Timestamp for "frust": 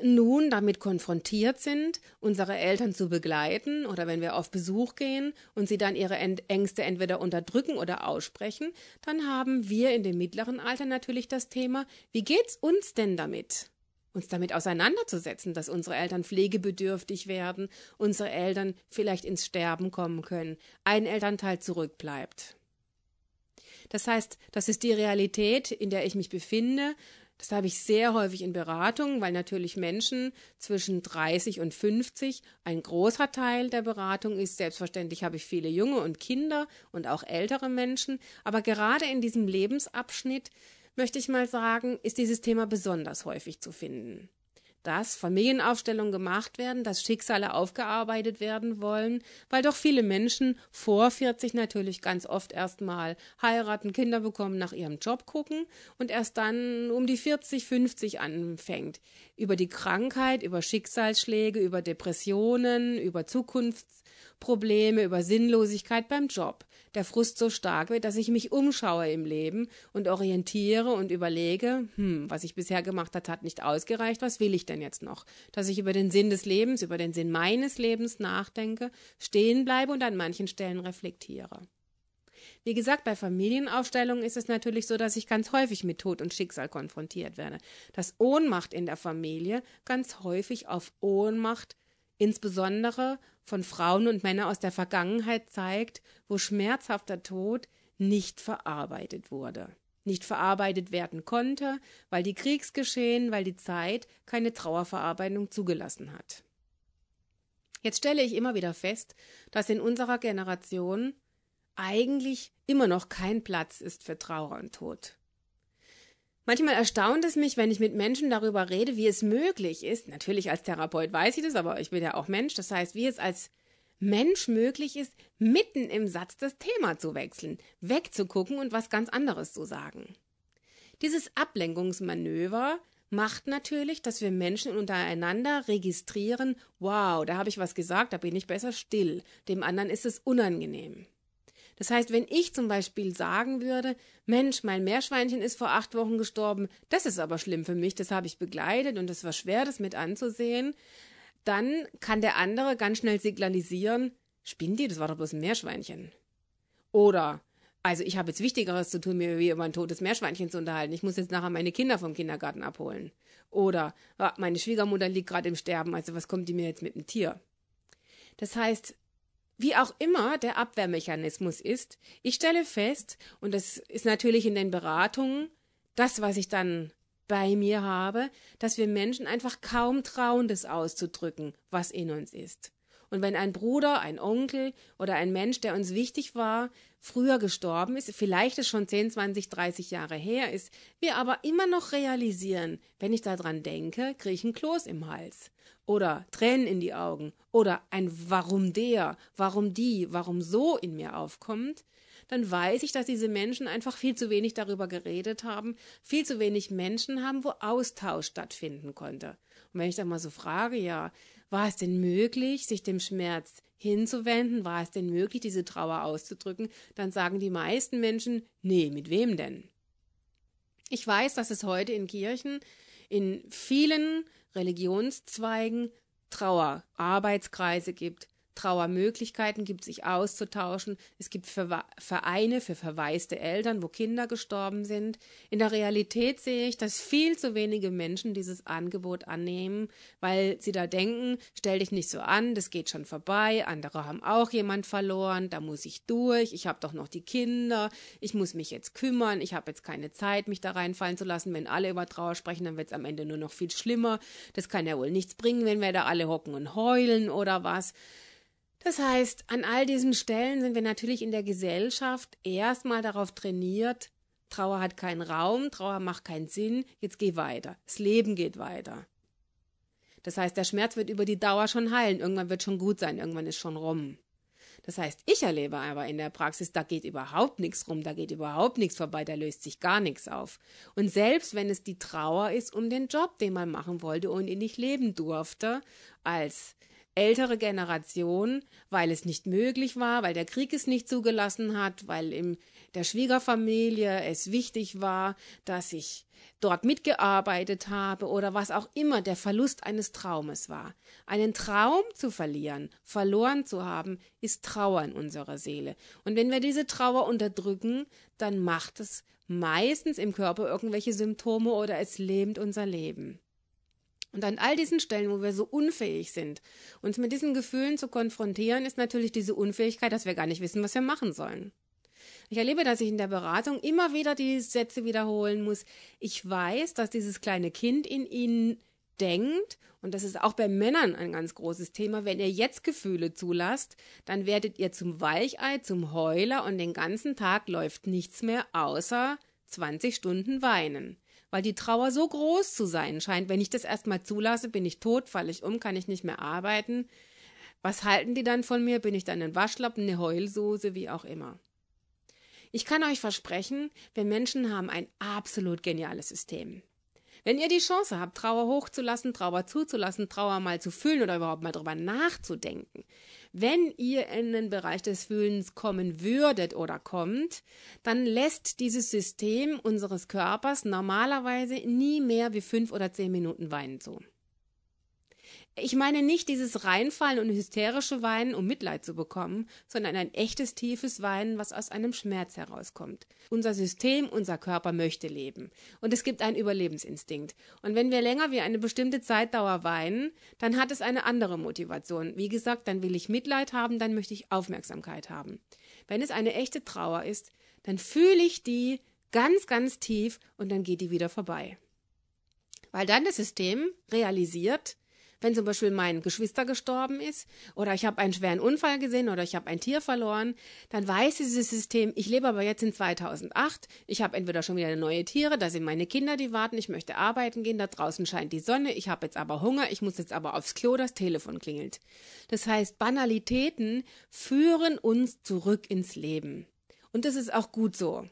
67.05-67.39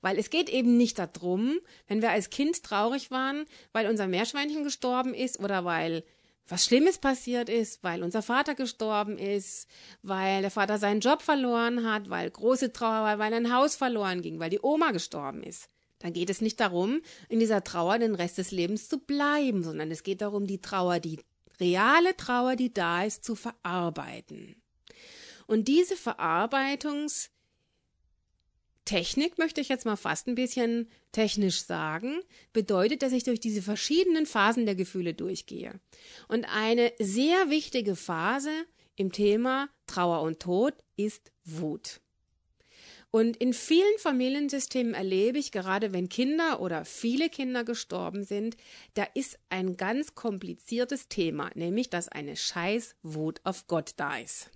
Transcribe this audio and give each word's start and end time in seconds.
Weil 0.00 0.18
es 0.18 0.30
geht 0.30 0.48
eben 0.48 0.76
nicht 0.76 0.98
darum, 0.98 1.58
wenn 1.86 2.02
wir 2.02 2.10
als 2.10 2.30
Kind 2.30 2.62
traurig 2.62 3.10
waren, 3.10 3.46
weil 3.72 3.88
unser 3.88 4.06
Meerschweinchen 4.06 4.64
gestorben 4.64 5.14
ist 5.14 5.40
oder 5.40 5.64
weil 5.64 6.04
was 6.48 6.64
Schlimmes 6.64 6.98
passiert 6.98 7.48
ist, 7.48 7.82
weil 7.82 8.02
unser 8.02 8.22
Vater 8.22 8.54
gestorben 8.54 9.18
ist, 9.18 9.68
weil 10.02 10.42
der 10.42 10.50
Vater 10.50 10.78
seinen 10.78 11.00
Job 11.00 11.22
verloren 11.22 11.90
hat, 11.90 12.08
weil 12.08 12.30
große 12.30 12.72
Trauer 12.72 13.02
war, 13.02 13.18
weil 13.18 13.34
ein 13.34 13.52
Haus 13.52 13.76
verloren 13.76 14.22
ging, 14.22 14.38
weil 14.38 14.50
die 14.50 14.60
Oma 14.62 14.92
gestorben 14.92 15.42
ist. 15.42 15.68
Dann 15.98 16.12
geht 16.12 16.30
es 16.30 16.40
nicht 16.40 16.60
darum, 16.60 17.00
in 17.28 17.40
dieser 17.40 17.64
Trauer 17.64 17.98
den 17.98 18.14
Rest 18.14 18.38
des 18.38 18.50
Lebens 18.50 18.88
zu 18.88 18.98
bleiben, 18.98 19.62
sondern 19.62 19.90
es 19.90 20.02
geht 20.02 20.20
darum, 20.20 20.46
die 20.46 20.60
Trauer, 20.60 21.00
die 21.00 21.18
reale 21.58 22.16
Trauer, 22.16 22.54
die 22.54 22.72
da 22.72 23.02
ist, 23.04 23.24
zu 23.24 23.34
verarbeiten. 23.34 24.62
Und 25.46 25.68
diese 25.68 25.94
Verarbeitungs- 25.94 27.30
Technik 28.86 29.36
möchte 29.36 29.60
ich 29.60 29.68
jetzt 29.68 29.84
mal 29.84 29.96
fast 29.96 30.26
ein 30.26 30.34
bisschen 30.34 30.88
technisch 31.12 31.62
sagen, 31.62 32.20
bedeutet, 32.54 33.02
dass 33.02 33.12
ich 33.12 33.24
durch 33.24 33.40
diese 33.40 33.60
verschiedenen 33.60 34.24
Phasen 34.24 34.64
der 34.64 34.74
Gefühle 34.74 35.12
durchgehe. 35.12 35.78
Und 36.28 36.46
eine 36.46 36.92
sehr 36.98 37.50
wichtige 37.50 37.96
Phase 37.96 38.50
im 38.94 39.12
Thema 39.12 39.68
Trauer 39.86 40.22
und 40.22 40.40
Tod 40.40 40.72
ist 40.96 41.30
Wut. 41.44 42.00
Und 43.10 43.36
in 43.36 43.52
vielen 43.52 43.98
Familiensystemen 43.98 44.94
erlebe 44.94 45.38
ich, 45.38 45.52
gerade 45.52 45.92
wenn 45.92 46.08
Kinder 46.08 46.60
oder 46.60 46.84
viele 46.84 47.30
Kinder 47.30 47.64
gestorben 47.64 48.24
sind, 48.24 48.56
da 48.94 49.04
ist 49.14 49.38
ein 49.48 49.76
ganz 49.76 50.14
kompliziertes 50.14 51.08
Thema, 51.08 51.50
nämlich 51.54 51.88
dass 51.88 52.08
eine 52.08 52.36
Scheißwut 52.36 53.40
auf 53.44 53.66
Gott 53.68 53.92
da 53.96 54.18
ist. 54.18 54.50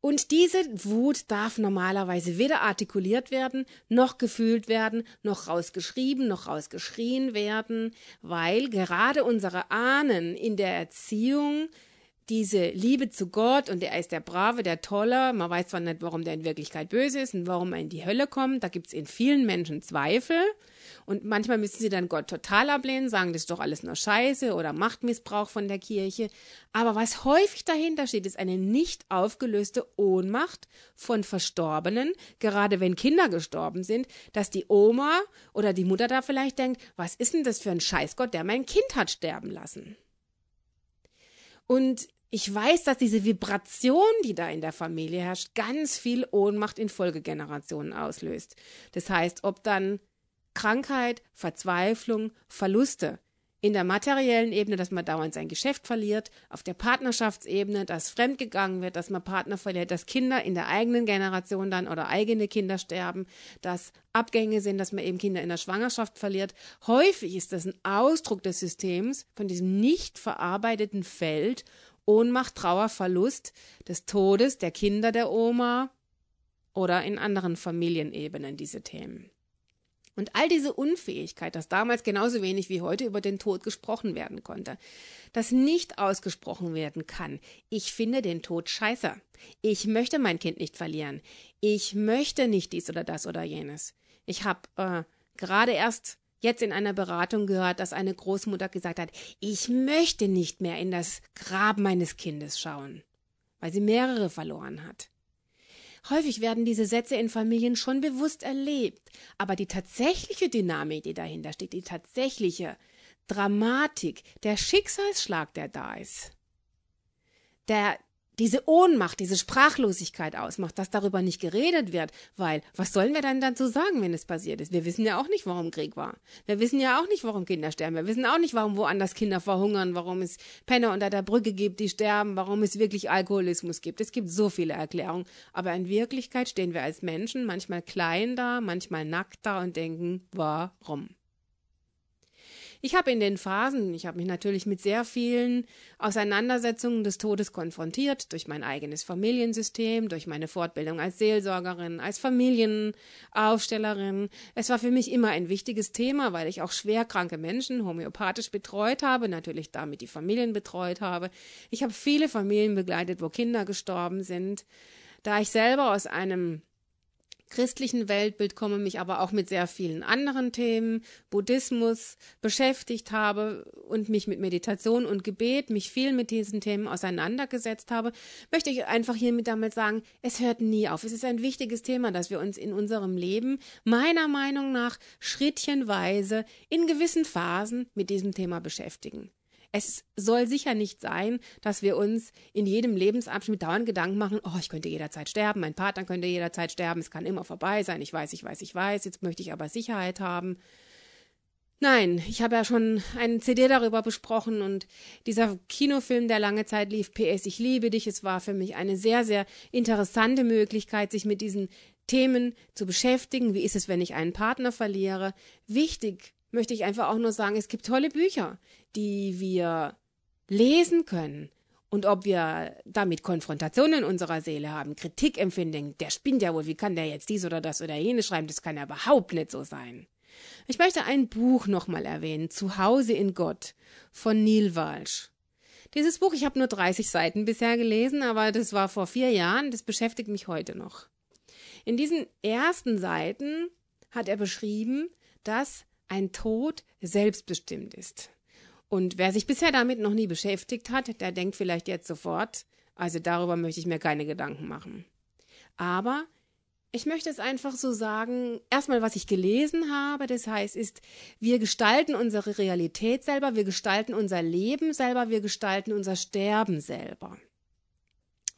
Und 0.00 0.30
diese 0.30 0.58
Wut 0.84 1.30
darf 1.30 1.58
normalerweise 1.58 2.38
weder 2.38 2.62
artikuliert 2.62 3.30
werden, 3.30 3.66
noch 3.88 4.16
gefühlt 4.16 4.68
werden, 4.68 5.02
noch 5.22 5.46
rausgeschrieben, 5.46 6.26
noch 6.26 6.46
rausgeschrien 6.46 7.34
werden, 7.34 7.94
weil 8.22 8.70
gerade 8.70 9.24
unsere 9.24 9.70
Ahnen 9.70 10.36
in 10.36 10.56
der 10.56 10.74
Erziehung 10.74 11.68
diese 12.30 12.70
Liebe 12.70 13.10
zu 13.10 13.26
Gott 13.28 13.68
und 13.68 13.82
er 13.82 13.98
ist 13.98 14.12
der 14.12 14.20
Brave, 14.20 14.62
der 14.62 14.80
Tolle. 14.80 15.32
Man 15.32 15.50
weiß 15.50 15.68
zwar 15.68 15.80
nicht, 15.80 16.00
warum 16.00 16.24
der 16.24 16.34
in 16.34 16.44
Wirklichkeit 16.44 16.88
böse 16.88 17.20
ist 17.20 17.34
und 17.34 17.46
warum 17.46 17.72
er 17.72 17.80
in 17.80 17.88
die 17.88 18.06
Hölle 18.06 18.26
kommt. 18.26 18.62
Da 18.62 18.68
gibt 18.68 18.86
es 18.86 18.92
in 18.92 19.06
vielen 19.06 19.44
Menschen 19.44 19.82
Zweifel. 19.82 20.38
Und 21.10 21.24
manchmal 21.24 21.58
müssen 21.58 21.80
sie 21.80 21.88
dann 21.88 22.08
Gott 22.08 22.28
total 22.28 22.70
ablehnen, 22.70 23.08
sagen, 23.08 23.32
das 23.32 23.42
ist 23.42 23.50
doch 23.50 23.58
alles 23.58 23.82
nur 23.82 23.96
Scheiße 23.96 24.54
oder 24.54 24.72
Machtmissbrauch 24.72 25.48
von 25.48 25.66
der 25.66 25.80
Kirche. 25.80 26.30
Aber 26.72 26.94
was 26.94 27.24
häufig 27.24 27.64
dahinter 27.64 28.06
steht, 28.06 28.26
ist 28.26 28.38
eine 28.38 28.56
nicht 28.56 29.06
aufgelöste 29.08 29.88
Ohnmacht 29.96 30.68
von 30.94 31.24
Verstorbenen, 31.24 32.12
gerade 32.38 32.78
wenn 32.78 32.94
Kinder 32.94 33.28
gestorben 33.28 33.82
sind, 33.82 34.06
dass 34.34 34.50
die 34.50 34.66
Oma 34.68 35.20
oder 35.52 35.72
die 35.72 35.84
Mutter 35.84 36.06
da 36.06 36.22
vielleicht 36.22 36.60
denkt, 36.60 36.80
was 36.94 37.16
ist 37.16 37.34
denn 37.34 37.42
das 37.42 37.58
für 37.58 37.72
ein 37.72 37.80
Scheißgott, 37.80 38.32
der 38.32 38.44
mein 38.44 38.64
Kind 38.64 38.94
hat 38.94 39.10
sterben 39.10 39.50
lassen? 39.50 39.96
Und 41.66 42.06
ich 42.30 42.54
weiß, 42.54 42.84
dass 42.84 42.98
diese 42.98 43.24
Vibration, 43.24 44.04
die 44.22 44.36
da 44.36 44.48
in 44.48 44.60
der 44.60 44.72
Familie 44.72 45.22
herrscht, 45.22 45.56
ganz 45.56 45.98
viel 45.98 46.24
Ohnmacht 46.30 46.78
in 46.78 46.88
Folgegenerationen 46.88 47.94
auslöst. 47.94 48.54
Das 48.92 49.10
heißt, 49.10 49.42
ob 49.42 49.64
dann 49.64 49.98
Krankheit, 50.54 51.22
Verzweiflung, 51.32 52.32
Verluste 52.48 53.18
in 53.62 53.74
der 53.74 53.84
materiellen 53.84 54.52
Ebene, 54.52 54.76
dass 54.76 54.90
man 54.90 55.04
dauernd 55.04 55.34
sein 55.34 55.48
Geschäft 55.48 55.86
verliert, 55.86 56.30
auf 56.48 56.62
der 56.62 56.74
Partnerschaftsebene, 56.74 57.84
dass 57.84 58.08
fremdgegangen 58.08 58.80
wird, 58.80 58.96
dass 58.96 59.10
man 59.10 59.22
Partner 59.22 59.58
verliert, 59.58 59.90
dass 59.90 60.06
Kinder 60.06 60.42
in 60.42 60.54
der 60.54 60.68
eigenen 60.68 61.04
Generation 61.04 61.70
dann 61.70 61.86
oder 61.86 62.08
eigene 62.08 62.48
Kinder 62.48 62.78
sterben, 62.78 63.26
dass 63.60 63.92
Abgänge 64.12 64.62
sind, 64.62 64.78
dass 64.78 64.92
man 64.92 65.04
eben 65.04 65.18
Kinder 65.18 65.42
in 65.42 65.50
der 65.50 65.58
Schwangerschaft 65.58 66.18
verliert. 66.18 66.54
Häufig 66.86 67.36
ist 67.36 67.52
das 67.52 67.66
ein 67.66 67.74
Ausdruck 67.82 68.42
des 68.42 68.60
Systems 68.60 69.26
von 69.34 69.46
diesem 69.46 69.78
nicht 69.78 70.18
verarbeiteten 70.18 71.04
Feld 71.04 71.64
Ohnmacht, 72.06 72.54
Trauer, 72.54 72.88
Verlust 72.88 73.52
des 73.86 74.06
Todes 74.06 74.58
der 74.58 74.70
Kinder 74.70 75.12
der 75.12 75.30
Oma 75.30 75.90
oder 76.72 77.04
in 77.04 77.18
anderen 77.18 77.56
Familienebenen 77.56 78.56
diese 78.56 78.80
Themen. 78.80 79.30
Und 80.16 80.34
all 80.34 80.48
diese 80.48 80.72
Unfähigkeit, 80.72 81.54
dass 81.54 81.68
damals 81.68 82.02
genauso 82.02 82.42
wenig 82.42 82.68
wie 82.68 82.80
heute 82.80 83.04
über 83.04 83.20
den 83.20 83.38
Tod 83.38 83.62
gesprochen 83.62 84.14
werden 84.14 84.42
konnte, 84.42 84.76
dass 85.32 85.52
nicht 85.52 85.98
ausgesprochen 85.98 86.74
werden 86.74 87.06
kann, 87.06 87.40
ich 87.68 87.92
finde 87.92 88.20
den 88.20 88.42
Tod 88.42 88.68
scheiße, 88.68 89.14
ich 89.62 89.86
möchte 89.86 90.18
mein 90.18 90.38
Kind 90.38 90.58
nicht 90.58 90.76
verlieren, 90.76 91.22
ich 91.60 91.94
möchte 91.94 92.48
nicht 92.48 92.72
dies 92.72 92.90
oder 92.90 93.04
das 93.04 93.26
oder 93.26 93.42
jenes. 93.42 93.94
Ich 94.26 94.44
habe 94.44 94.60
äh, 94.76 95.04
gerade 95.36 95.72
erst 95.72 96.18
jetzt 96.40 96.62
in 96.62 96.72
einer 96.72 96.92
Beratung 96.92 97.46
gehört, 97.46 97.80
dass 97.80 97.92
eine 97.92 98.14
Großmutter 98.14 98.68
gesagt 98.68 98.98
hat, 98.98 99.10
ich 99.40 99.68
möchte 99.68 100.28
nicht 100.28 100.60
mehr 100.60 100.78
in 100.78 100.90
das 100.90 101.22
Grab 101.34 101.78
meines 101.78 102.16
Kindes 102.16 102.58
schauen, 102.58 103.02
weil 103.60 103.72
sie 103.72 103.80
mehrere 103.80 104.30
verloren 104.30 104.86
hat. 104.86 105.10
Häufig 106.08 106.40
werden 106.40 106.64
diese 106.64 106.86
Sätze 106.86 107.16
in 107.16 107.28
Familien 107.28 107.76
schon 107.76 108.00
bewusst 108.00 108.42
erlebt, 108.42 109.10
aber 109.38 109.54
die 109.54 109.66
tatsächliche 109.66 110.48
Dynamik, 110.48 111.04
die 111.04 111.14
dahinter 111.14 111.52
steht, 111.52 111.72
die 111.72 111.82
tatsächliche 111.82 112.76
Dramatik, 113.26 114.22
der 114.42 114.56
Schicksalsschlag, 114.56 115.52
der 115.54 115.68
da 115.68 115.94
ist, 115.94 116.32
der, 117.68 117.98
diese 118.40 118.66
Ohnmacht, 118.66 119.20
diese 119.20 119.36
Sprachlosigkeit 119.36 120.34
ausmacht, 120.34 120.78
dass 120.78 120.88
darüber 120.88 121.20
nicht 121.20 121.42
geredet 121.42 121.92
wird, 121.92 122.10
weil 122.38 122.62
was 122.74 122.92
sollen 122.92 123.12
wir 123.12 123.20
dann 123.20 123.42
dazu 123.42 123.68
sagen, 123.68 124.00
wenn 124.00 124.14
es 124.14 124.24
passiert 124.24 124.62
ist? 124.62 124.72
Wir 124.72 124.86
wissen 124.86 125.04
ja 125.04 125.20
auch 125.20 125.28
nicht, 125.28 125.44
warum 125.44 125.70
Krieg 125.70 125.94
war. 125.94 126.16
Wir 126.46 126.58
wissen 126.58 126.80
ja 126.80 126.98
auch 126.98 127.06
nicht, 127.08 127.22
warum 127.22 127.44
Kinder 127.44 127.70
sterben. 127.70 127.96
Wir 127.96 128.06
wissen 128.06 128.24
auch 128.24 128.38
nicht, 128.38 128.54
warum 128.54 128.78
woanders 128.78 129.14
Kinder 129.14 129.40
verhungern, 129.40 129.94
warum 129.94 130.22
es 130.22 130.38
Penner 130.64 130.92
unter 130.92 131.10
der 131.10 131.20
Brücke 131.20 131.52
gibt, 131.52 131.80
die 131.80 131.90
sterben, 131.90 132.34
warum 132.34 132.62
es 132.62 132.78
wirklich 132.78 133.10
Alkoholismus 133.10 133.82
gibt. 133.82 134.00
Es 134.00 134.10
gibt 134.10 134.30
so 134.30 134.48
viele 134.48 134.72
Erklärungen, 134.72 135.26
aber 135.52 135.74
in 135.74 135.88
Wirklichkeit 135.88 136.48
stehen 136.48 136.72
wir 136.72 136.82
als 136.82 137.02
Menschen 137.02 137.44
manchmal 137.44 137.82
klein 137.82 138.36
da, 138.36 138.62
manchmal 138.62 139.04
nackt 139.04 139.40
da 139.42 139.60
und 139.60 139.76
denken, 139.76 140.26
warum? 140.32 141.10
Ich 142.82 142.94
habe 142.94 143.10
in 143.10 143.20
den 143.20 143.36
Phasen, 143.36 143.92
ich 143.92 144.06
habe 144.06 144.16
mich 144.16 144.26
natürlich 144.26 144.64
mit 144.64 144.80
sehr 144.80 145.04
vielen 145.04 145.66
Auseinandersetzungen 145.98 147.04
des 147.04 147.18
Todes 147.18 147.52
konfrontiert, 147.52 148.32
durch 148.32 148.48
mein 148.48 148.62
eigenes 148.62 149.02
Familiensystem, 149.02 150.08
durch 150.08 150.26
meine 150.26 150.48
Fortbildung 150.48 150.98
als 150.98 151.18
Seelsorgerin, 151.18 152.00
als 152.00 152.18
Familienaufstellerin. 152.18 154.30
Es 154.54 154.70
war 154.70 154.78
für 154.78 154.90
mich 154.90 155.12
immer 155.12 155.28
ein 155.28 155.50
wichtiges 155.50 155.92
Thema, 155.92 156.32
weil 156.32 156.48
ich 156.48 156.62
auch 156.62 156.72
schwerkranke 156.72 157.36
Menschen 157.36 157.84
homöopathisch 157.84 158.50
betreut 158.50 159.02
habe, 159.02 159.28
natürlich 159.28 159.70
damit 159.70 160.00
die 160.00 160.06
Familien 160.06 160.54
betreut 160.54 161.02
habe. 161.02 161.28
Ich 161.68 161.82
habe 161.82 161.92
viele 161.92 162.30
Familien 162.30 162.76
begleitet, 162.76 163.20
wo 163.20 163.28
Kinder 163.28 163.66
gestorben 163.66 164.22
sind. 164.22 164.64
Da 165.22 165.38
ich 165.38 165.50
selber 165.50 165.92
aus 165.92 166.06
einem 166.06 166.62
christlichen 167.50 168.08
Weltbild 168.08 168.56
komme, 168.56 168.78
mich 168.78 169.00
aber 169.00 169.20
auch 169.20 169.32
mit 169.32 169.48
sehr 169.48 169.66
vielen 169.66 170.02
anderen 170.02 170.52
Themen, 170.52 171.02
Buddhismus 171.28 172.16
beschäftigt 172.40 173.12
habe 173.12 173.64
und 173.88 174.08
mich 174.08 174.26
mit 174.26 174.40
Meditation 174.40 175.04
und 175.04 175.24
Gebet, 175.24 175.68
mich 175.68 175.90
viel 175.90 176.12
mit 176.12 176.30
diesen 176.30 176.60
Themen 176.60 176.88
auseinandergesetzt 176.88 177.90
habe, 177.90 178.12
möchte 178.50 178.70
ich 178.70 178.86
einfach 178.86 179.14
hiermit 179.14 179.48
damit 179.48 179.74
sagen, 179.74 180.02
es 180.22 180.40
hört 180.40 180.60
nie 180.60 180.88
auf. 180.88 181.04
Es 181.04 181.12
ist 181.12 181.24
ein 181.24 181.42
wichtiges 181.42 181.82
Thema, 181.82 182.12
dass 182.12 182.30
wir 182.30 182.40
uns 182.40 182.56
in 182.56 182.72
unserem 182.72 183.16
Leben 183.16 183.58
meiner 183.84 184.28
Meinung 184.28 184.72
nach 184.72 184.98
schrittchenweise 185.18 186.44
in 186.68 186.86
gewissen 186.86 187.24
Phasen 187.24 187.86
mit 187.94 188.10
diesem 188.10 188.32
Thema 188.32 188.60
beschäftigen. 188.60 189.30
Es 189.72 190.04
soll 190.16 190.46
sicher 190.48 190.74
nicht 190.74 191.00
sein, 191.00 191.38
dass 191.60 191.82
wir 191.82 191.96
uns 191.96 192.32
in 192.52 192.66
jedem 192.66 192.96
Lebensabschnitt 192.96 193.62
dauernd 193.62 193.86
Gedanken 193.86 194.18
machen, 194.18 194.40
oh, 194.42 194.58
ich 194.58 194.68
könnte 194.68 194.88
jederzeit 194.88 195.28
sterben, 195.28 195.60
mein 195.60 195.74
Partner 195.74 196.04
könnte 196.04 196.26
jederzeit 196.26 196.72
sterben, 196.72 197.00
es 197.00 197.10
kann 197.10 197.26
immer 197.26 197.44
vorbei 197.44 197.82
sein, 197.84 198.02
ich 198.02 198.12
weiß, 198.12 198.32
ich 198.32 198.42
weiß, 198.42 198.62
ich 198.62 198.74
weiß, 198.74 199.04
jetzt 199.04 199.22
möchte 199.22 199.42
ich 199.42 199.52
aber 199.52 199.68
Sicherheit 199.68 200.18
haben. 200.18 200.58
Nein, 201.82 202.22
ich 202.28 202.42
habe 202.42 202.56
ja 202.56 202.64
schon 202.64 203.02
einen 203.16 203.40
CD 203.40 203.66
darüber 203.66 204.02
besprochen 204.02 204.60
und 204.60 204.86
dieser 205.26 205.58
Kinofilm, 205.68 206.28
der 206.28 206.38
lange 206.38 206.66
Zeit 206.66 206.90
lief, 206.92 207.14
PS, 207.14 207.46
ich 207.46 207.58
liebe 207.58 207.88
dich, 207.88 208.06
es 208.06 208.22
war 208.22 208.40
für 208.40 208.52
mich 208.52 208.76
eine 208.76 208.98
sehr, 208.98 209.24
sehr 209.24 209.46
interessante 209.70 210.44
Möglichkeit, 210.44 211.10
sich 211.10 211.24
mit 211.24 211.40
diesen 211.40 211.68
Themen 212.06 212.54
zu 212.74 212.84
beschäftigen. 212.84 213.54
Wie 213.54 213.62
ist 213.62 213.76
es, 213.76 213.88
wenn 213.88 214.02
ich 214.02 214.12
einen 214.14 214.34
Partner 214.34 214.72
verliere? 214.72 215.32
Wichtig 215.68 216.34
möchte 216.50 216.74
ich 216.74 216.84
einfach 216.84 217.08
auch 217.08 217.18
nur 217.18 217.32
sagen, 217.32 217.56
es 217.56 217.68
gibt 217.68 217.86
tolle 217.86 218.10
Bücher, 218.10 218.58
die 218.96 219.38
wir 219.38 219.96
lesen 220.48 221.04
können. 221.04 221.50
Und 221.88 222.06
ob 222.06 222.24
wir 222.24 222.76
damit 222.84 223.22
Konfrontationen 223.22 224.00
in 224.00 224.04
unserer 224.04 224.40
Seele 224.40 224.70
haben, 224.70 224.94
Kritik 224.94 225.38
empfinden, 225.38 225.96
der 225.98 226.10
spinnt 226.10 226.40
ja 226.40 226.54
wohl, 226.54 226.66
wie 226.66 226.76
kann 226.76 226.94
der 226.94 227.06
jetzt 227.06 227.28
dies 227.28 227.44
oder 227.44 227.60
das 227.60 227.82
oder 227.82 227.96
jenes 227.96 228.26
schreiben, 228.26 228.46
das 228.46 228.62
kann 228.62 228.76
ja 228.76 228.84
überhaupt 228.84 229.32
nicht 229.32 229.50
so 229.50 229.64
sein. 229.64 230.06
Ich 230.68 230.78
möchte 230.78 231.04
ein 231.04 231.28
Buch 231.28 231.66
nochmal 231.66 232.06
erwähnen, 232.06 232.48
Zuhause 232.48 233.12
in 233.12 233.34
Gott 233.34 233.74
von 234.12 234.44
Neil 234.44 234.76
Walsh. 234.76 235.30
Dieses 235.94 236.20
Buch, 236.20 236.32
ich 236.32 236.44
habe 236.44 236.58
nur 236.58 236.68
30 236.68 237.10
Seiten 237.10 237.44
bisher 237.44 237.76
gelesen, 237.76 238.22
aber 238.22 238.52
das 238.52 238.72
war 238.72 238.88
vor 238.88 239.08
vier 239.08 239.30
Jahren, 239.30 239.72
das 239.72 239.82
beschäftigt 239.82 240.28
mich 240.28 240.46
heute 240.46 240.78
noch. 240.78 241.08
In 241.84 241.96
diesen 241.96 242.26
ersten 242.42 242.98
Seiten 242.98 243.68
hat 244.12 244.28
er 244.28 244.36
beschrieben, 244.36 245.10
dass 245.42 245.84
ein 246.08 246.30
Tod 246.30 246.84
selbstbestimmt 247.00 247.94
ist. 247.94 248.30
Und 248.90 249.18
wer 249.18 249.32
sich 249.32 249.46
bisher 249.46 249.70
damit 249.70 250.00
noch 250.00 250.12
nie 250.12 250.26
beschäftigt 250.26 250.90
hat, 250.90 251.20
der 251.20 251.30
denkt 251.30 251.54
vielleicht 251.54 251.86
jetzt 251.86 252.08
sofort, 252.08 252.66
also 252.96 253.20
darüber 253.20 253.56
möchte 253.56 253.80
ich 253.80 253.86
mir 253.86 254.00
keine 254.00 254.26
Gedanken 254.26 254.66
machen. 254.66 255.06
Aber 255.76 256.24
ich 256.92 257.06
möchte 257.06 257.30
es 257.30 257.38
einfach 257.38 257.72
so 257.72 257.92
sagen, 257.92 258.60
erstmal, 258.68 259.00
was 259.00 259.14
ich 259.14 259.28
gelesen 259.28 259.92
habe, 259.92 260.26
das 260.26 260.48
heißt, 260.48 260.74
ist, 260.74 261.02
wir 261.38 261.60
gestalten 261.60 262.16
unsere 262.16 262.58
Realität 262.58 263.22
selber, 263.22 263.54
wir 263.54 263.62
gestalten 263.62 264.12
unser 264.12 264.42
Leben 264.42 264.92
selber, 264.92 265.30
wir 265.30 265.40
gestalten 265.40 265.92
unser 265.92 266.16
Sterben 266.16 266.80
selber. 266.80 267.38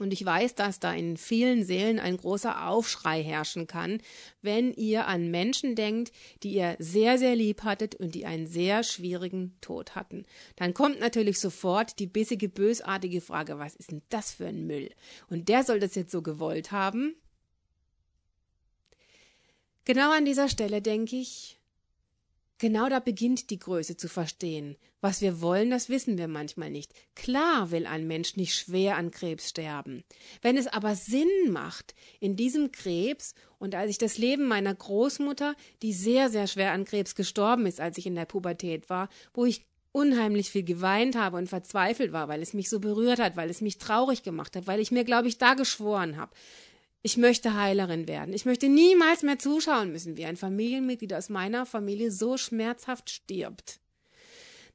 Und 0.03 0.13
ich 0.13 0.25
weiß, 0.25 0.57
dass 0.57 0.81
da 0.81 0.93
in 0.93 1.17
vielen 1.17 1.65
Seelen 1.65 2.01
ein 2.01 2.17
großer 2.17 2.67
Aufschrei 2.67 3.23
herrschen 3.23 3.69
kann, 3.69 4.01
wenn 4.41 4.73
ihr 4.75 5.07
an 5.07 5.31
Menschen 5.31 5.77
denkt, 5.77 6.11
die 6.43 6.55
ihr 6.55 6.75
sehr, 6.81 7.19
sehr 7.19 7.37
lieb 7.37 7.63
hattet 7.63 7.95
und 7.95 8.17
die 8.17 8.27
einen 8.27 8.49
sehr 8.49 8.83
schwierigen 8.83 9.57
Tod 9.61 9.95
hatten. 9.95 10.25
Dann 10.57 10.75
kommt 10.75 10.99
natürlich 10.99 11.39
sofort 11.39 12.01
die 12.01 12.09
bissige, 12.09 12.49
bösartige 12.49 13.21
Frage, 13.21 13.61
was 13.61 13.77
ist 13.77 13.93
denn 13.93 14.03
das 14.09 14.33
für 14.33 14.49
ein 14.49 14.67
Müll? 14.67 14.91
Und 15.31 15.49
der 15.49 15.63
soll 15.63 15.79
das 15.79 15.95
jetzt 15.95 16.11
so 16.11 16.21
gewollt 16.21 16.73
haben? 16.73 17.15
Genau 19.85 20.11
an 20.11 20.25
dieser 20.25 20.49
Stelle 20.49 20.83
denke 20.83 21.15
ich, 21.15 21.61
Genau 22.63 22.89
da 22.89 23.01
beginnt 23.01 23.51
die 23.51 23.59
Größe 23.59 23.97
zu 23.97 24.09
verstehen. 24.09 24.77
Was 25.01 25.21
wir 25.21 25.41
wollen, 25.41 25.69
das 25.69 25.89
wissen 25.89 26.17
wir 26.17 26.29
manchmal 26.29 26.71
nicht. 26.71 26.93
Klar 27.17 27.73
will 27.73 27.87
ein 27.87 28.07
Mensch 28.07 28.37
nicht 28.37 28.55
schwer 28.55 28.97
an 28.97 29.11
Krebs 29.11 29.49
sterben. 29.49 30.05
Wenn 30.43 30.57
es 30.57 30.69
aber 30.69 30.95
Sinn 30.95 31.27
macht, 31.51 31.97
in 32.21 32.37
diesem 32.37 32.71
Krebs, 32.71 33.35
und 33.59 33.75
als 33.75 33.91
ich 33.91 33.99
das 33.99 34.17
Leben 34.17 34.47
meiner 34.47 34.73
Großmutter, 34.73 35.57
die 35.83 35.93
sehr, 35.93 36.31
sehr 36.31 36.47
schwer 36.47 36.71
an 36.71 36.85
Krebs 36.85 37.17
gestorben 37.17 37.67
ist, 37.67 37.81
als 37.81 37.99
ich 37.99 38.07
in 38.07 38.15
der 38.15 38.27
Pubertät 38.27 38.89
war, 38.89 39.09
wo 39.35 39.45
ich 39.45 39.67
unheimlich 39.91 40.49
viel 40.49 40.63
geweint 40.63 41.17
habe 41.17 41.39
und 41.39 41.49
verzweifelt 41.49 42.13
war, 42.13 42.29
weil 42.29 42.43
es 42.43 42.55
mich 42.55 42.71
so 42.71 42.79
berührt 42.79 43.19
hat, 43.19 43.37
weil 43.37 43.51
es 43.51 43.61
mich 43.61 43.79
traurig 43.79 44.23
gemacht 44.23 44.55
hat, 44.55 44.69
weil 44.69 44.79
ich 44.79 44.93
mir, 44.93 45.03
glaube 45.03 45.27
ich, 45.27 45.37
da 45.37 45.55
geschworen 45.55 46.17
habe, 46.17 46.31
ich 47.03 47.17
möchte 47.17 47.55
Heilerin 47.55 48.07
werden. 48.07 48.33
Ich 48.33 48.45
möchte 48.45 48.69
niemals 48.69 49.23
mehr 49.23 49.39
zuschauen 49.39 49.91
müssen, 49.91 50.17
wie 50.17 50.25
ein 50.25 50.37
Familienmitglied 50.37 51.13
aus 51.15 51.29
meiner 51.29 51.67
Familie 51.67 52.13
so 52.13 52.37
schmerzhaft 52.37 53.11
stirbt. 53.11 53.81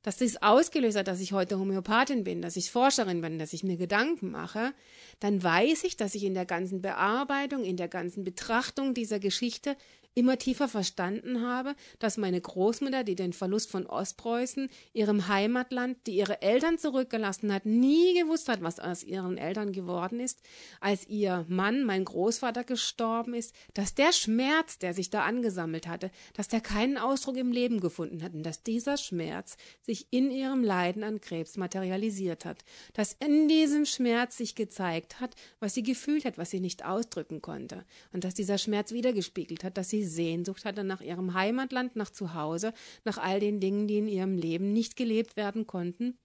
Dass 0.03 0.17
dies 0.17 0.37
ausgelöst 0.41 0.97
hat, 0.97 1.07
dass 1.07 1.19
ich 1.19 1.31
heute 1.31 1.57
Homöopathin 1.59 2.23
bin, 2.23 2.41
dass 2.41 2.55
ich 2.55 2.71
Forscherin 2.71 3.21
bin, 3.21 3.39
dass 3.39 3.53
ich 3.53 3.63
mir 3.63 3.77
Gedanken 3.77 4.31
mache, 4.31 4.73
dann 5.19 5.41
weiß 5.41 5.83
ich, 5.85 5.97
dass 5.97 6.15
ich 6.15 6.23
in 6.23 6.33
der 6.33 6.45
ganzen 6.45 6.81
Bearbeitung, 6.81 7.63
in 7.63 7.77
der 7.77 7.87
ganzen 7.87 8.23
Betrachtung 8.23 8.93
dieser 8.93 9.19
Geschichte 9.19 9.75
immer 10.13 10.37
tiefer 10.37 10.67
verstanden 10.67 11.41
habe, 11.41 11.75
dass 11.99 12.17
meine 12.17 12.41
Großmutter, 12.41 13.03
die 13.03 13.15
den 13.15 13.33
Verlust 13.33 13.69
von 13.69 13.85
Ostpreußen, 13.85 14.69
ihrem 14.93 15.27
Heimatland, 15.27 15.97
die 16.07 16.17
ihre 16.17 16.41
Eltern 16.41 16.77
zurückgelassen 16.77 17.53
hat, 17.53 17.65
nie 17.65 18.13
gewusst 18.19 18.49
hat, 18.49 18.61
was 18.61 18.79
aus 18.79 19.03
ihren 19.03 19.37
Eltern 19.37 19.71
geworden 19.71 20.19
ist, 20.19 20.41
als 20.79 21.07
ihr 21.07 21.45
Mann, 21.47 21.83
mein 21.83 22.05
Großvater, 22.05 22.63
gestorben 22.63 23.33
ist, 23.33 23.53
dass 23.73 23.95
der 23.95 24.11
Schmerz, 24.11 24.79
der 24.79 24.93
sich 24.93 25.09
da 25.09 25.23
angesammelt 25.23 25.87
hatte, 25.87 26.11
dass 26.33 26.47
der 26.47 26.61
keinen 26.61 26.97
Ausdruck 26.97 27.37
im 27.37 27.51
Leben 27.51 27.79
gefunden 27.79 28.23
hat 28.23 28.33
und 28.33 28.43
dass 28.43 28.63
dieser 28.63 28.97
Schmerz 28.97 29.57
sich 29.81 30.07
in 30.11 30.31
ihrem 30.31 30.63
Leiden 30.63 31.03
an 31.03 31.21
Krebs 31.21 31.57
materialisiert 31.57 32.45
hat, 32.45 32.63
dass 32.93 33.13
in 33.13 33.47
diesem 33.47 33.85
Schmerz 33.85 34.37
sich 34.37 34.55
gezeigt 34.55 35.19
hat, 35.19 35.35
was 35.59 35.73
sie 35.73 35.83
gefühlt 35.83 36.25
hat, 36.25 36.37
was 36.37 36.49
sie 36.49 36.59
nicht 36.59 36.85
ausdrücken 36.85 37.41
konnte. 37.41 37.85
Und 38.11 38.23
dass 38.23 38.33
dieser 38.33 38.57
Schmerz 38.57 38.91
wiedergespiegelt 38.91 39.63
hat, 39.63 39.77
dass 39.77 39.89
sie 39.89 40.06
Sehnsucht 40.07 40.65
hatte 40.65 40.83
nach 40.83 41.01
ihrem 41.01 41.33
Heimatland, 41.33 41.95
nach 41.95 42.09
Zuhause, 42.09 42.73
nach 43.03 43.17
all 43.17 43.39
den 43.39 43.59
Dingen, 43.59 43.87
die 43.87 43.97
in 43.97 44.07
ihrem 44.07 44.37
Leben 44.37 44.73
nicht 44.73 44.95
gelebt 44.95 45.35
werden 45.35 45.67
konnten, 45.67 46.17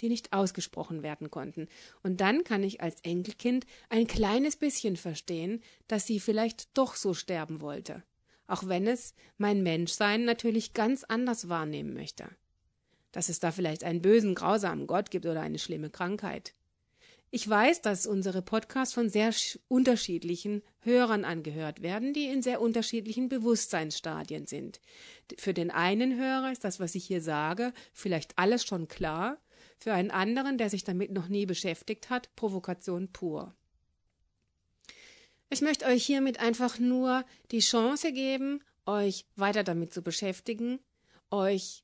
die 0.00 0.08
nicht 0.08 0.32
ausgesprochen 0.32 1.02
werden 1.02 1.30
konnten. 1.30 1.68
Und 2.02 2.20
dann 2.20 2.44
kann 2.44 2.62
ich 2.62 2.80
als 2.80 3.00
Enkelkind 3.02 3.66
ein 3.88 4.06
kleines 4.06 4.56
bisschen 4.56 4.96
verstehen, 4.96 5.62
dass 5.88 6.06
sie 6.06 6.20
vielleicht 6.20 6.76
doch 6.76 6.96
so 6.96 7.14
sterben 7.14 7.60
wollte, 7.60 8.02
auch 8.46 8.66
wenn 8.66 8.86
es 8.86 9.14
mein 9.38 9.62
Menschsein 9.62 10.24
natürlich 10.24 10.74
ganz 10.74 11.04
anders 11.04 11.48
wahrnehmen 11.48 11.94
möchte. 11.94 12.28
Dass 13.12 13.28
es 13.28 13.38
da 13.38 13.52
vielleicht 13.52 13.84
einen 13.84 14.02
bösen, 14.02 14.34
grausamen 14.34 14.86
Gott 14.86 15.10
gibt 15.10 15.26
oder 15.26 15.40
eine 15.40 15.58
schlimme 15.58 15.90
Krankheit. 15.90 16.54
Ich 17.34 17.48
weiß, 17.48 17.80
dass 17.80 18.06
unsere 18.06 18.42
Podcasts 18.42 18.92
von 18.92 19.08
sehr 19.08 19.32
unterschiedlichen 19.66 20.62
Hörern 20.80 21.24
angehört 21.24 21.80
werden, 21.80 22.12
die 22.12 22.26
in 22.26 22.42
sehr 22.42 22.60
unterschiedlichen 22.60 23.30
Bewusstseinsstadien 23.30 24.46
sind. 24.46 24.82
Für 25.38 25.54
den 25.54 25.70
einen 25.70 26.20
Hörer 26.20 26.52
ist 26.52 26.62
das, 26.62 26.78
was 26.78 26.94
ich 26.94 27.06
hier 27.06 27.22
sage, 27.22 27.72
vielleicht 27.94 28.36
alles 28.36 28.66
schon 28.66 28.86
klar, 28.86 29.38
für 29.78 29.94
einen 29.94 30.10
anderen, 30.10 30.58
der 30.58 30.68
sich 30.68 30.84
damit 30.84 31.10
noch 31.10 31.28
nie 31.28 31.46
beschäftigt 31.46 32.10
hat, 32.10 32.36
Provokation 32.36 33.08
pur. 33.08 33.54
Ich 35.48 35.62
möchte 35.62 35.86
euch 35.86 36.04
hiermit 36.04 36.38
einfach 36.38 36.78
nur 36.78 37.24
die 37.50 37.60
Chance 37.60 38.12
geben, 38.12 38.62
euch 38.84 39.24
weiter 39.36 39.64
damit 39.64 39.94
zu 39.94 40.02
beschäftigen, 40.02 40.80
euch 41.30 41.82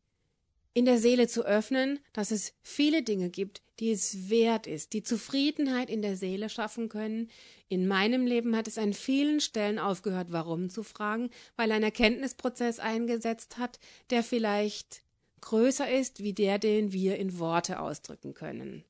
in 0.74 0.84
der 0.84 0.98
Seele 0.98 1.28
zu 1.28 1.44
öffnen, 1.44 1.98
dass 2.12 2.30
es 2.30 2.52
viele 2.62 3.02
Dinge 3.02 3.30
gibt, 3.30 3.62
die 3.80 3.90
es 3.90 4.28
wert 4.28 4.66
ist, 4.66 4.92
die 4.92 5.02
Zufriedenheit 5.02 5.90
in 5.90 6.02
der 6.02 6.16
Seele 6.16 6.48
schaffen 6.48 6.88
können. 6.88 7.30
In 7.68 7.86
meinem 7.86 8.26
Leben 8.26 8.56
hat 8.56 8.68
es 8.68 8.78
an 8.78 8.92
vielen 8.92 9.40
Stellen 9.40 9.78
aufgehört, 9.78 10.28
warum 10.30 10.68
zu 10.68 10.82
fragen, 10.82 11.30
weil 11.56 11.70
ein 11.72 11.82
Erkenntnisprozess 11.82 12.78
eingesetzt 12.80 13.58
hat, 13.58 13.78
der 14.10 14.22
vielleicht 14.22 15.02
größer 15.40 15.90
ist 15.90 16.22
wie 16.22 16.32
der, 16.32 16.58
den 16.58 16.92
wir 16.92 17.16
in 17.16 17.38
Worte 17.38 17.80
ausdrücken 17.80 18.34
können. 18.34 18.84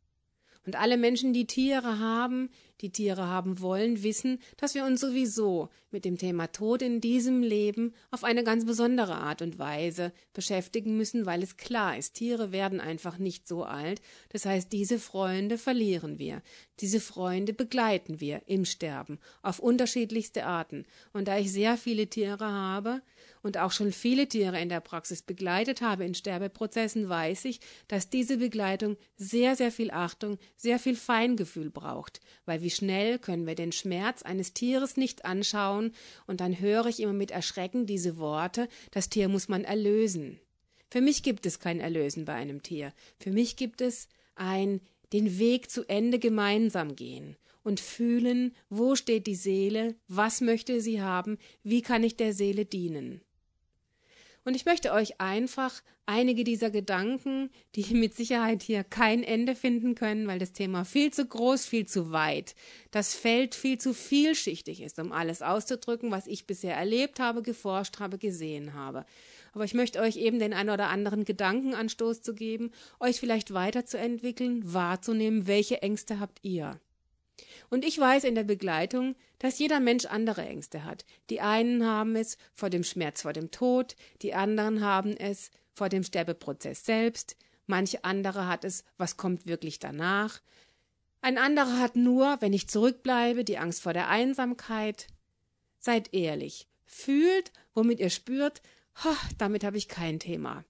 Und 0.69 0.77
alle 0.77 0.99
Menschen, 0.99 1.33
die 1.33 1.47
Tiere 1.47 1.99
haben, 1.99 2.51
die 2.83 2.91
Tiere 2.91 3.27
haben 3.27 3.63
wollen, 3.63 4.03
wissen, 4.03 4.39
dass 4.59 4.75
wir 4.75 4.85
uns 4.85 5.01
sowieso 5.01 5.71
mit 5.91 6.05
dem 6.05 6.19
Thema 6.19 6.49
Tod 6.49 6.83
in 6.83 7.01
diesem 7.01 7.43
Leben 7.43 7.95
auf 8.11 8.23
eine 8.23 8.45
ganz 8.45 8.67
besondere 8.67 9.15
Art 9.15 9.41
und 9.41 9.59
Weise 9.59 10.13
beschäftigen 10.35 10.99
müssen, 10.99 11.25
weil 11.25 11.43
es 11.43 11.57
klar 11.57 11.97
ist, 11.97 12.17
Tiere 12.17 12.53
werden 12.53 12.81
einfach 12.81 13.17
nicht 13.17 13.49
so 13.49 13.65
alt. 13.65 14.03
Das 14.29 14.45
heißt, 14.45 14.71
diese 14.71 14.99
Freunde 14.99 15.57
verlieren 15.57 16.19
wir. 16.19 16.43
Diese 16.81 17.01
Freunde 17.01 17.55
begleiten 17.55 18.21
wir 18.21 18.43
im 18.45 18.67
Sterben 18.67 19.19
auf 19.41 19.61
unterschiedlichste 19.61 20.45
Arten. 20.45 20.85
Und 21.15 21.29
da 21.29 21.39
ich 21.39 21.51
sehr 21.51 21.79
viele 21.79 22.09
Tiere 22.09 22.45
habe, 22.45 23.01
und 23.42 23.59
auch 23.59 23.72
schon 23.72 23.92
viele 23.92 24.29
Tiere 24.29 24.61
in 24.61 24.68
der 24.68 24.81
Praxis 24.81 25.22
begleitet 25.22 25.81
habe 25.81 26.05
in 26.05 26.14
Sterbeprozessen, 26.14 27.09
weiß 27.09 27.44
ich, 27.46 27.61
dass 27.88 28.11
diese 28.11 28.38
Begleitung 28.38 28.96
sehr, 29.16 29.57
sehr 29.57 29.72
viel 29.72 29.90
Achtung, 29.90 30.38
sehr 30.57 30.79
viel 30.79 30.96
Feingefühl 30.96 31.70
braucht, 31.70 32.20
weil 32.44 32.62
wie 32.62 32.70
schnell 32.70 33.18
können 33.18 33.46
wir 33.46 33.55
den 33.55 33.72
Schmerz 33.72 34.22
eines 34.22 34.53
Tieres 34.53 34.96
nicht 34.96 35.24
anschauen, 35.24 35.92
und 36.27 36.40
dann 36.40 36.59
höre 36.59 36.87
ich 36.87 37.01
immer 37.01 37.12
mit 37.12 37.31
Erschrecken 37.31 37.87
diese 37.87 38.18
Worte, 38.18 38.68
das 38.90 39.09
Tier 39.09 39.29
muss 39.29 39.48
man 39.48 39.64
erlösen. 39.64 40.40
Für 40.90 41.01
mich 41.01 41.22
gibt 41.22 41.44
es 41.46 41.59
kein 41.59 41.81
Erlösen 41.81 42.24
bei 42.24 42.35
einem 42.35 42.62
Tier. 42.62 42.92
Für 43.18 43.31
mich 43.31 43.57
gibt 43.57 43.81
es 43.81 44.09
ein 44.35 44.81
den 45.12 45.38
Weg 45.38 45.70
zu 45.70 45.88
Ende 45.88 46.18
gemeinsam 46.18 46.94
gehen 46.94 47.37
und 47.62 47.81
fühlen, 47.81 48.55
wo 48.68 48.94
steht 48.94 49.27
die 49.27 49.35
Seele, 49.35 49.96
was 50.07 50.40
möchte 50.40 50.81
sie 50.81 51.01
haben, 51.01 51.38
wie 51.62 51.83
kann 51.83 52.05
ich 52.05 52.16
der 52.16 52.33
Seele 52.33 52.64
dienen. 52.64 53.22
Und 54.49 54.55
ich 54.55 54.65
möchte 54.65 54.93
euch 54.93 55.21
einfach 55.21 55.83
einige 56.07 56.43
dieser 56.43 56.71
Gedanken, 56.71 57.51
die 57.75 57.85
mit 57.95 58.15
Sicherheit 58.15 58.63
hier 58.63 58.83
kein 58.83 59.23
Ende 59.23 59.55
finden 59.55 59.95
können, 59.95 60.27
weil 60.27 60.39
das 60.39 60.55
Thema 60.55 60.87
viel 60.87 61.13
zu 61.13 61.27
groß, 61.27 61.67
viel 61.67 61.85
zu 61.85 62.13
weit, 62.13 62.55
das 62.91 63.15
Feld 63.15 63.55
viel 63.55 63.77
zu 63.77 63.93
vielschichtig 63.93 64.81
ist, 64.81 64.99
um 64.99 65.13
alles 65.13 65.43
auszudrücken, 65.43 66.11
was 66.11 66.27
ich 66.27 66.47
bisher 66.47 66.75
erlebt 66.75 67.21
habe, 67.21 67.43
geforscht 67.43 68.01
habe, 68.01 68.17
gesehen 68.17 68.73
habe. 68.73 69.05
Aber 69.53 69.67
ich 69.67 69.75
möchte 69.75 70.01
euch 70.01 70.17
eben 70.17 70.39
den 70.39 70.55
ein 70.55 70.71
oder 70.71 70.89
anderen 70.89 71.27
Gedankenanstoß 71.27 72.23
zu 72.23 72.35
geben, 72.35 72.71
euch 73.01 73.21
vielleicht 73.21 73.53
weiterzuentwickeln, 73.53 74.73
wahrzunehmen, 74.73 75.47
welche 75.47 75.83
Ängste 75.83 76.21
habt 76.21 76.39
ihr. 76.41 76.81
Und 77.70 77.85
ich 77.85 77.98
weiß 77.98 78.24
in 78.24 78.35
der 78.35 78.44
Begleitung, 78.44 79.14
dass 79.38 79.59
jeder 79.59 79.81
Mensch 79.81 80.07
andere 80.07 80.42
Ängste 80.42 80.85
hat. 80.85 81.05
Die 81.31 81.40
einen 81.40 81.85
haben 81.85 82.16
es 82.16 82.38
vor 82.55 82.70
dem 82.70 82.85
Schmerz 82.85 83.22
vor 83.22 83.33
dem 83.33 83.51
Tod, 83.51 83.96
die 84.22 84.35
anderen 84.35 84.83
haben 84.83 85.16
es 85.16 85.51
vor 85.72 85.88
dem 85.88 86.03
Sterbeprozess 86.03 86.85
selbst, 86.85 87.37
manche 87.66 88.05
andere 88.05 88.46
hat 88.46 88.64
es, 88.64 88.85
was 88.96 89.16
kommt 89.16 89.46
wirklich 89.46 89.79
danach. 89.79 90.40
Ein 91.20 91.38
anderer 91.38 91.79
hat 91.79 91.96
nur, 91.96 92.40
wenn 92.40 92.53
ich 92.53 92.68
zurückbleibe, 92.68 93.44
die 93.44 93.59
Angst 93.59 93.83
vor 93.83 93.92
der 93.92 94.09
Einsamkeit. 94.09 95.09
Seid 95.79 96.14
ehrlich, 96.14 96.66
fühlt, 96.85 97.53
womit 97.74 98.01
ihr 98.01 98.11
spürt, 98.11 98.62
damit 99.38 99.64
habe 99.64 99.77
ich 99.77 99.88
kein 99.88 100.18
Thema. 100.18 100.64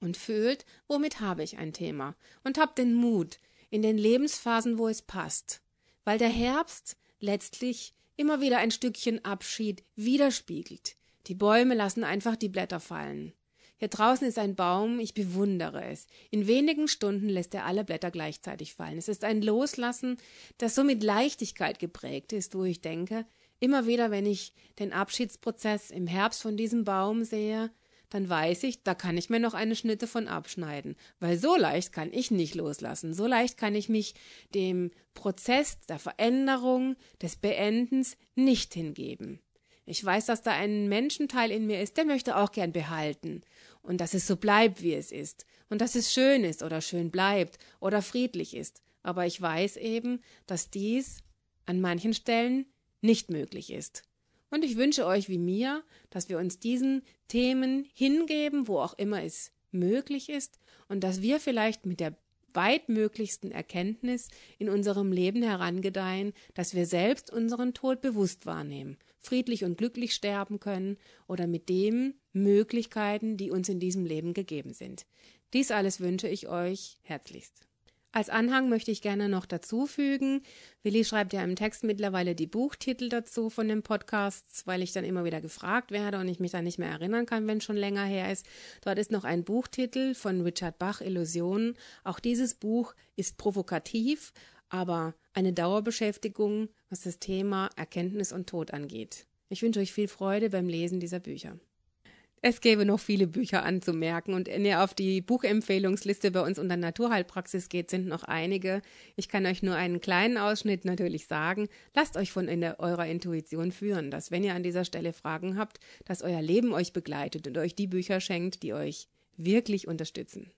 Und 0.00 0.16
fühlt, 0.16 0.64
womit 0.86 1.20
habe 1.20 1.42
ich 1.42 1.58
ein 1.58 1.72
Thema. 1.72 2.14
Und 2.44 2.58
habt 2.58 2.78
den 2.78 2.94
Mut, 2.94 3.38
in 3.70 3.82
den 3.82 3.98
Lebensphasen, 3.98 4.78
wo 4.78 4.88
es 4.88 5.02
passt 5.02 5.60
weil 6.08 6.16
der 6.16 6.30
Herbst 6.30 6.96
letztlich 7.20 7.92
immer 8.16 8.40
wieder 8.40 8.56
ein 8.56 8.70
Stückchen 8.70 9.22
Abschied 9.26 9.84
widerspiegelt. 9.94 10.96
Die 11.26 11.34
Bäume 11.34 11.74
lassen 11.74 12.02
einfach 12.02 12.34
die 12.34 12.48
Blätter 12.48 12.80
fallen. 12.80 13.34
Hier 13.76 13.88
draußen 13.88 14.26
ist 14.26 14.38
ein 14.38 14.54
Baum, 14.54 15.00
ich 15.00 15.12
bewundere 15.12 15.84
es. 15.84 16.06
In 16.30 16.46
wenigen 16.46 16.88
Stunden 16.88 17.28
lässt 17.28 17.54
er 17.54 17.66
alle 17.66 17.84
Blätter 17.84 18.10
gleichzeitig 18.10 18.72
fallen. 18.72 18.96
Es 18.96 19.08
ist 19.08 19.22
ein 19.22 19.42
Loslassen, 19.42 20.16
das 20.56 20.74
so 20.74 20.82
mit 20.82 21.02
Leichtigkeit 21.02 21.78
geprägt 21.78 22.32
ist, 22.32 22.54
wo 22.54 22.64
ich 22.64 22.80
denke, 22.80 23.26
immer 23.60 23.86
wieder, 23.86 24.10
wenn 24.10 24.24
ich 24.24 24.54
den 24.78 24.94
Abschiedsprozess 24.94 25.90
im 25.90 26.06
Herbst 26.06 26.40
von 26.40 26.56
diesem 26.56 26.84
Baum 26.84 27.24
sehe, 27.24 27.70
dann 28.10 28.28
weiß 28.28 28.62
ich, 28.64 28.82
da 28.82 28.94
kann 28.94 29.16
ich 29.16 29.30
mir 29.30 29.40
noch 29.40 29.54
eine 29.54 29.76
Schnitte 29.76 30.06
von 30.06 30.28
abschneiden, 30.28 30.96
weil 31.20 31.38
so 31.38 31.56
leicht 31.56 31.92
kann 31.92 32.12
ich 32.12 32.30
nicht 32.30 32.54
loslassen, 32.54 33.14
so 33.14 33.26
leicht 33.26 33.56
kann 33.56 33.74
ich 33.74 33.88
mich 33.88 34.14
dem 34.54 34.90
Prozess 35.14 35.78
der 35.88 35.98
Veränderung, 35.98 36.96
des 37.20 37.36
Beendens 37.36 38.16
nicht 38.34 38.74
hingeben. 38.74 39.40
Ich 39.84 40.04
weiß, 40.04 40.26
dass 40.26 40.42
da 40.42 40.52
ein 40.52 40.88
Menschenteil 40.88 41.50
in 41.50 41.66
mir 41.66 41.80
ist, 41.80 41.96
der 41.96 42.04
möchte 42.04 42.36
auch 42.36 42.52
gern 42.52 42.72
behalten 42.72 43.42
und 43.82 44.00
dass 44.00 44.14
es 44.14 44.26
so 44.26 44.36
bleibt, 44.36 44.82
wie 44.82 44.94
es 44.94 45.12
ist 45.12 45.46
und 45.70 45.80
dass 45.80 45.94
es 45.94 46.12
schön 46.12 46.44
ist 46.44 46.62
oder 46.62 46.80
schön 46.80 47.10
bleibt 47.10 47.58
oder 47.80 48.02
friedlich 48.02 48.54
ist. 48.54 48.82
Aber 49.02 49.26
ich 49.26 49.40
weiß 49.40 49.76
eben, 49.78 50.20
dass 50.46 50.70
dies 50.70 51.18
an 51.64 51.80
manchen 51.80 52.12
Stellen 52.12 52.66
nicht 53.00 53.30
möglich 53.30 53.72
ist. 53.72 54.02
Und 54.50 54.64
ich 54.64 54.76
wünsche 54.76 55.06
euch 55.06 55.28
wie 55.28 55.38
mir, 55.38 55.82
dass 56.10 56.28
wir 56.28 56.38
uns 56.38 56.58
diesen 56.58 57.02
Themen 57.28 57.86
hingeben, 57.92 58.68
wo 58.68 58.78
auch 58.78 58.94
immer 58.94 59.22
es 59.22 59.52
möglich 59.70 60.28
ist, 60.28 60.58
und 60.88 61.04
dass 61.04 61.20
wir 61.20 61.38
vielleicht 61.38 61.84
mit 61.84 62.00
der 62.00 62.16
weitmöglichsten 62.54 63.52
Erkenntnis 63.52 64.28
in 64.58 64.70
unserem 64.70 65.12
Leben 65.12 65.42
herangedeihen, 65.42 66.32
dass 66.54 66.74
wir 66.74 66.86
selbst 66.86 67.30
unseren 67.30 67.74
Tod 67.74 68.00
bewusst 68.00 68.46
wahrnehmen, 68.46 68.96
friedlich 69.20 69.64
und 69.64 69.76
glücklich 69.76 70.14
sterben 70.14 70.58
können 70.58 70.96
oder 71.26 71.46
mit 71.46 71.68
dem 71.68 72.14
Möglichkeiten, 72.32 73.36
die 73.36 73.50
uns 73.50 73.68
in 73.68 73.80
diesem 73.80 74.06
Leben 74.06 74.32
gegeben 74.32 74.72
sind. 74.72 75.06
Dies 75.52 75.70
alles 75.70 76.00
wünsche 76.00 76.28
ich 76.28 76.48
euch 76.48 76.98
herzlichst. 77.02 77.67
Als 78.10 78.30
Anhang 78.30 78.70
möchte 78.70 78.90
ich 78.90 79.02
gerne 79.02 79.28
noch 79.28 79.44
dazu 79.44 79.86
fügen, 79.86 80.42
Willi 80.82 81.04
schreibt 81.04 81.34
ja 81.34 81.44
im 81.44 81.56
Text 81.56 81.84
mittlerweile 81.84 82.34
die 82.34 82.46
Buchtitel 82.46 83.10
dazu 83.10 83.50
von 83.50 83.68
den 83.68 83.82
Podcasts, 83.82 84.66
weil 84.66 84.82
ich 84.82 84.92
dann 84.92 85.04
immer 85.04 85.24
wieder 85.24 85.42
gefragt 85.42 85.90
werde 85.90 86.18
und 86.18 86.26
ich 86.26 86.40
mich 86.40 86.52
dann 86.52 86.64
nicht 86.64 86.78
mehr 86.78 86.88
erinnern 86.88 87.26
kann, 87.26 87.46
wenn 87.46 87.60
schon 87.60 87.76
länger 87.76 88.04
her 88.04 88.32
ist. 88.32 88.46
Dort 88.80 88.98
ist 88.98 89.10
noch 89.10 89.24
ein 89.24 89.44
Buchtitel 89.44 90.14
von 90.14 90.40
Richard 90.40 90.78
Bach, 90.78 91.02
Illusionen. 91.02 91.76
Auch 92.02 92.18
dieses 92.18 92.54
Buch 92.54 92.94
ist 93.16 93.36
provokativ, 93.36 94.32
aber 94.70 95.14
eine 95.34 95.52
Dauerbeschäftigung, 95.52 96.70
was 96.88 97.02
das 97.02 97.18
Thema 97.18 97.68
Erkenntnis 97.76 98.32
und 98.32 98.48
Tod 98.48 98.72
angeht. 98.72 99.26
Ich 99.50 99.60
wünsche 99.62 99.80
euch 99.80 99.92
viel 99.92 100.08
Freude 100.08 100.48
beim 100.48 100.66
Lesen 100.66 100.98
dieser 100.98 101.20
Bücher. 101.20 101.58
Es 102.40 102.60
gäbe 102.60 102.84
noch 102.84 103.00
viele 103.00 103.26
Bücher 103.26 103.64
anzumerken 103.64 104.32
und 104.32 104.46
wenn 104.48 104.64
ihr 104.64 104.82
auf 104.84 104.94
die 104.94 105.20
Buchempfehlungsliste 105.20 106.30
bei 106.30 106.40
uns 106.40 106.58
unter 106.58 106.76
Naturheilpraxis 106.76 107.68
geht, 107.68 107.90
sind 107.90 108.06
noch 108.06 108.22
einige. 108.22 108.80
Ich 109.16 109.28
kann 109.28 109.44
euch 109.44 109.62
nur 109.62 109.74
einen 109.74 110.00
kleinen 110.00 110.38
Ausschnitt 110.38 110.84
natürlich 110.84 111.26
sagen. 111.26 111.68
Lasst 111.94 112.16
euch 112.16 112.30
von 112.30 112.46
in 112.46 112.60
der, 112.60 112.78
eurer 112.78 113.06
Intuition 113.06 113.72
führen, 113.72 114.10
dass 114.10 114.30
wenn 114.30 114.44
ihr 114.44 114.54
an 114.54 114.62
dieser 114.62 114.84
Stelle 114.84 115.12
Fragen 115.12 115.58
habt, 115.58 115.80
dass 116.04 116.22
euer 116.22 116.42
Leben 116.42 116.72
euch 116.72 116.92
begleitet 116.92 117.48
und 117.48 117.58
euch 117.58 117.74
die 117.74 117.88
Bücher 117.88 118.20
schenkt, 118.20 118.62
die 118.62 118.72
euch 118.72 119.08
wirklich 119.36 119.88
unterstützen. 119.88 120.52